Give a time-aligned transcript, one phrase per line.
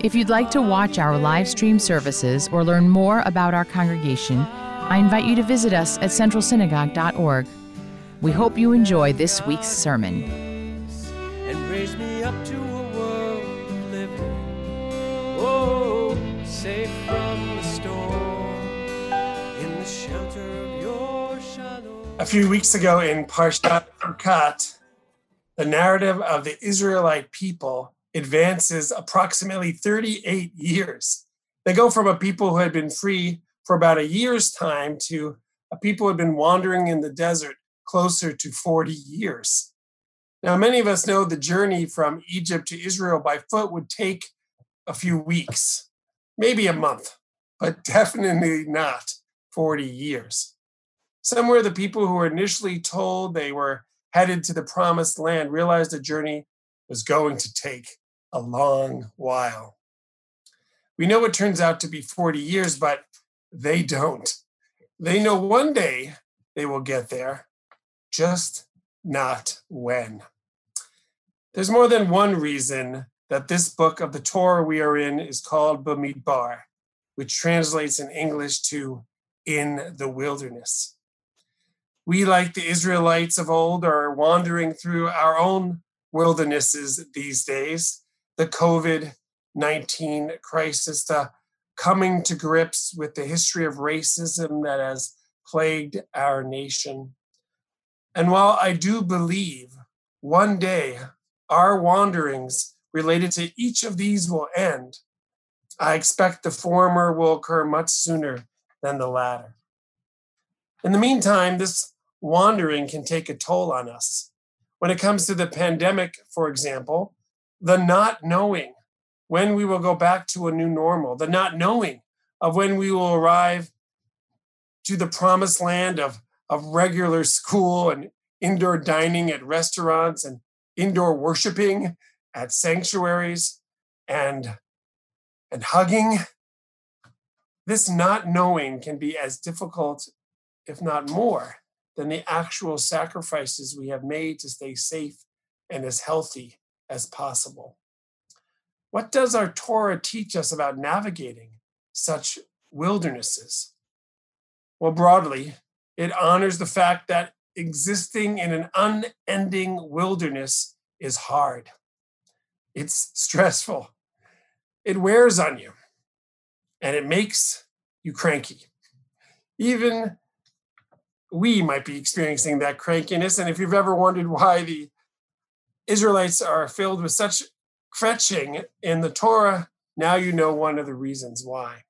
[0.00, 4.38] If you'd like to watch our live stream services or learn more about our congregation,
[4.42, 7.48] I invite you to visit us at centralsynagogue.org.
[8.20, 10.22] We hope you enjoy this week's sermon.
[10.22, 15.36] and raise me up to a world of living.
[15.40, 19.12] Oh, safe from the storm,
[19.60, 22.04] in the shelter of your shadow.
[22.20, 24.78] A few weeks ago in Parshat Chukat,
[25.56, 31.26] the narrative of the Israelite people advances approximately 38 years.
[31.64, 35.36] They go from a people who had been free for about a year's time to
[35.72, 39.72] a people who had been wandering in the desert closer to 40 years.
[40.42, 44.26] Now, many of us know the journey from Egypt to Israel by foot would take
[44.86, 45.90] a few weeks,
[46.36, 47.16] maybe a month,
[47.58, 49.12] but definitely not
[49.52, 50.54] 40 years.
[51.22, 55.90] Somewhere the people who were initially told they were headed to the promised land realized
[55.90, 56.46] the journey
[56.88, 57.88] was going to take
[58.32, 59.76] a long while.
[60.96, 63.04] We know it turns out to be 40 years, but
[63.52, 64.28] they don't.
[64.98, 66.14] They know one day
[66.56, 67.46] they will get there,
[68.10, 68.66] just
[69.04, 70.22] not when.
[71.54, 75.40] There's more than one reason that this book of the Torah we are in is
[75.40, 76.60] called Bamidbar,
[77.14, 79.04] which translates in English to
[79.46, 80.96] in the wilderness.
[82.04, 88.02] We, like the Israelites of old, are wandering through our own wildernesses these days
[88.38, 89.12] the COVID
[89.54, 91.30] 19 crisis, the
[91.76, 95.14] coming to grips with the history of racism that has
[95.46, 97.14] plagued our nation.
[98.14, 99.74] And while I do believe
[100.20, 100.98] one day
[101.48, 104.98] our wanderings related to each of these will end,
[105.80, 108.46] I expect the former will occur much sooner
[108.82, 109.56] than the latter.
[110.84, 114.30] In the meantime, this wandering can take a toll on us.
[114.78, 117.14] When it comes to the pandemic, for example,
[117.60, 118.74] the not knowing
[119.28, 122.00] when we will go back to a new normal, the not knowing
[122.40, 123.70] of when we will arrive
[124.84, 128.10] to the promised land of, of regular school and
[128.40, 130.40] indoor dining at restaurants and
[130.76, 131.96] indoor worshiping
[132.34, 133.60] at sanctuaries
[134.06, 134.56] and,
[135.50, 136.18] and hugging.
[137.66, 140.08] This not knowing can be as difficult,
[140.66, 141.56] if not more,
[141.96, 145.16] than the actual sacrifices we have made to stay safe
[145.68, 146.57] and as healthy
[146.88, 147.76] as possible.
[148.90, 151.50] What does our Torah teach us about navigating
[151.92, 152.38] such
[152.70, 153.74] wildernesses?
[154.80, 155.54] Well, broadly,
[155.96, 161.70] it honors the fact that existing in an unending wilderness is hard.
[162.74, 163.90] It's stressful.
[164.84, 165.72] It wears on you
[166.80, 167.64] and it makes
[168.02, 168.66] you cranky.
[169.58, 170.16] Even
[171.32, 173.38] we might be experiencing that crankiness.
[173.38, 174.88] And if you've ever wondered why the
[175.88, 177.42] Israelites are filled with such
[177.94, 181.82] kvetching in the Torah, now you know one of the reasons why.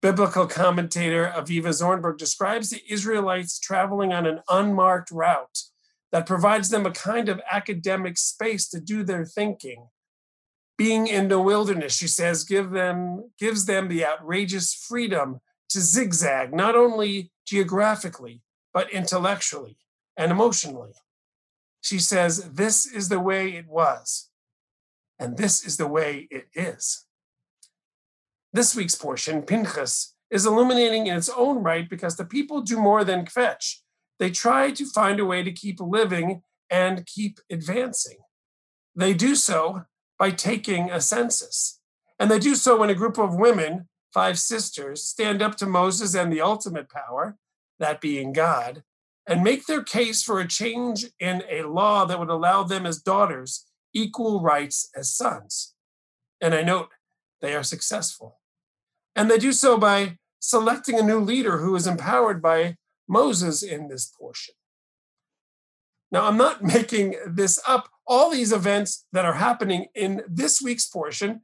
[0.00, 5.64] Biblical commentator Aviva Zornberg describes the Israelites traveling on an unmarked route
[6.12, 9.88] that provides them a kind of academic space to do their thinking.
[10.78, 15.40] Being in the wilderness, she says, give them, gives them the outrageous freedom
[15.70, 19.76] to zigzag, not only geographically, but intellectually
[20.16, 20.92] and emotionally.
[21.88, 24.28] She says, This is the way it was,
[25.18, 27.06] and this is the way it is.
[28.52, 33.04] This week's portion, Pinchas, is illuminating in its own right because the people do more
[33.04, 33.76] than kvetch.
[34.18, 38.18] They try to find a way to keep living and keep advancing.
[38.94, 39.84] They do so
[40.18, 41.80] by taking a census.
[42.18, 46.14] And they do so when a group of women, five sisters, stand up to Moses
[46.14, 47.38] and the ultimate power,
[47.78, 48.82] that being God,
[49.28, 53.02] and make their case for a change in a law that would allow them as
[53.02, 55.74] daughters equal rights as sons.
[56.40, 56.88] And I note
[57.42, 58.40] they are successful.
[59.14, 62.76] And they do so by selecting a new leader who is empowered by
[63.06, 64.54] Moses in this portion.
[66.10, 67.90] Now, I'm not making this up.
[68.06, 71.42] All these events that are happening in this week's portion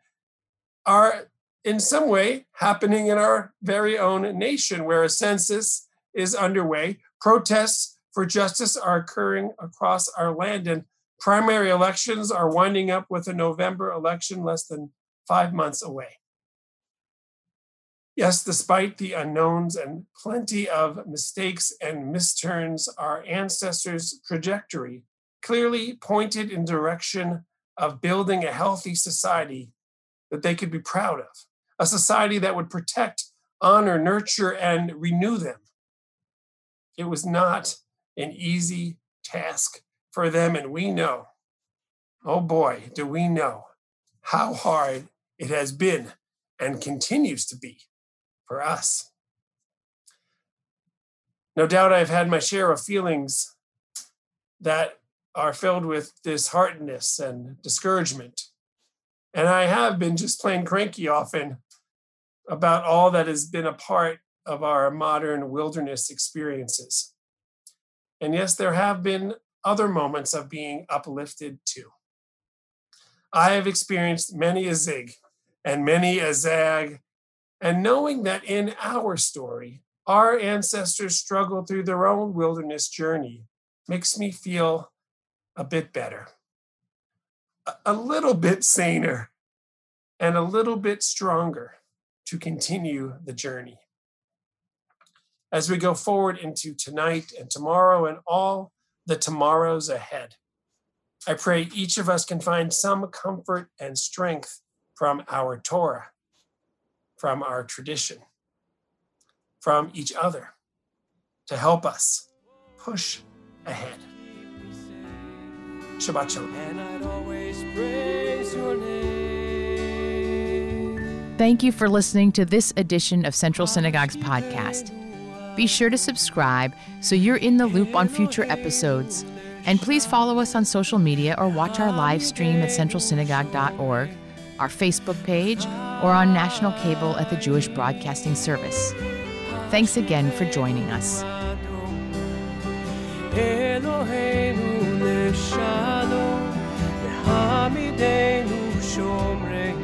[0.86, 1.28] are
[1.64, 6.98] in some way happening in our very own nation, where a census is underway.
[7.20, 10.84] Protests for justice are occurring across our land, and
[11.20, 14.90] primary elections are winding up with a November election less than
[15.26, 16.18] five months away.
[18.16, 25.02] Yes, despite the unknowns and plenty of mistakes and misturns, our ancestors' trajectory
[25.42, 27.44] clearly pointed in direction
[27.76, 29.72] of building a healthy society
[30.30, 31.26] that they could be proud of,
[31.78, 33.24] a society that would protect,
[33.60, 35.56] honor, nurture, and renew them.
[36.96, 37.76] It was not
[38.16, 39.80] an easy task
[40.12, 41.26] for them, and we know,
[42.24, 43.66] oh boy, do we know
[44.22, 45.08] how hard
[45.38, 46.12] it has been
[46.58, 47.78] and continues to be
[48.46, 49.10] for us.
[51.56, 53.54] No doubt I've had my share of feelings
[54.60, 54.98] that
[55.34, 58.42] are filled with disheartedness and discouragement.
[59.32, 61.58] And I have been just plain cranky often
[62.48, 67.14] about all that has been a part of our modern wilderness experiences.
[68.20, 71.90] And yes, there have been other moments of being uplifted too.
[73.32, 75.14] I have experienced many a zig
[75.64, 77.00] and many a zag
[77.60, 83.46] and knowing that in our story, our ancestors struggled through their own wilderness journey
[83.88, 84.92] makes me feel
[85.56, 86.28] a bit better,
[87.86, 89.30] a little bit saner,
[90.20, 91.76] and a little bit stronger
[92.26, 93.78] to continue the journey.
[95.54, 98.72] As we go forward into tonight and tomorrow and all
[99.06, 100.34] the tomorrows ahead,
[101.28, 104.60] I pray each of us can find some comfort and strength
[104.96, 106.08] from our Torah
[107.16, 108.18] from our tradition,
[109.60, 110.50] from each other
[111.46, 112.28] to help us
[112.76, 113.20] push
[113.64, 113.98] ahead.
[115.96, 116.52] Shabbat Shalom.
[121.38, 125.03] Thank you for listening to this edition of Central Synagogue's podcast.
[125.56, 129.24] Be sure to subscribe so you're in the loop on future episodes.
[129.66, 134.10] And please follow us on social media or watch our live stream at centralsynagogue.org,
[134.58, 135.64] our Facebook page,
[136.02, 138.92] or on national cable at the Jewish Broadcasting Service.
[139.70, 141.22] Thanks again for joining us.
[143.34, 146.54] Eloheinu neshalom,
[148.80, 149.83] shomrei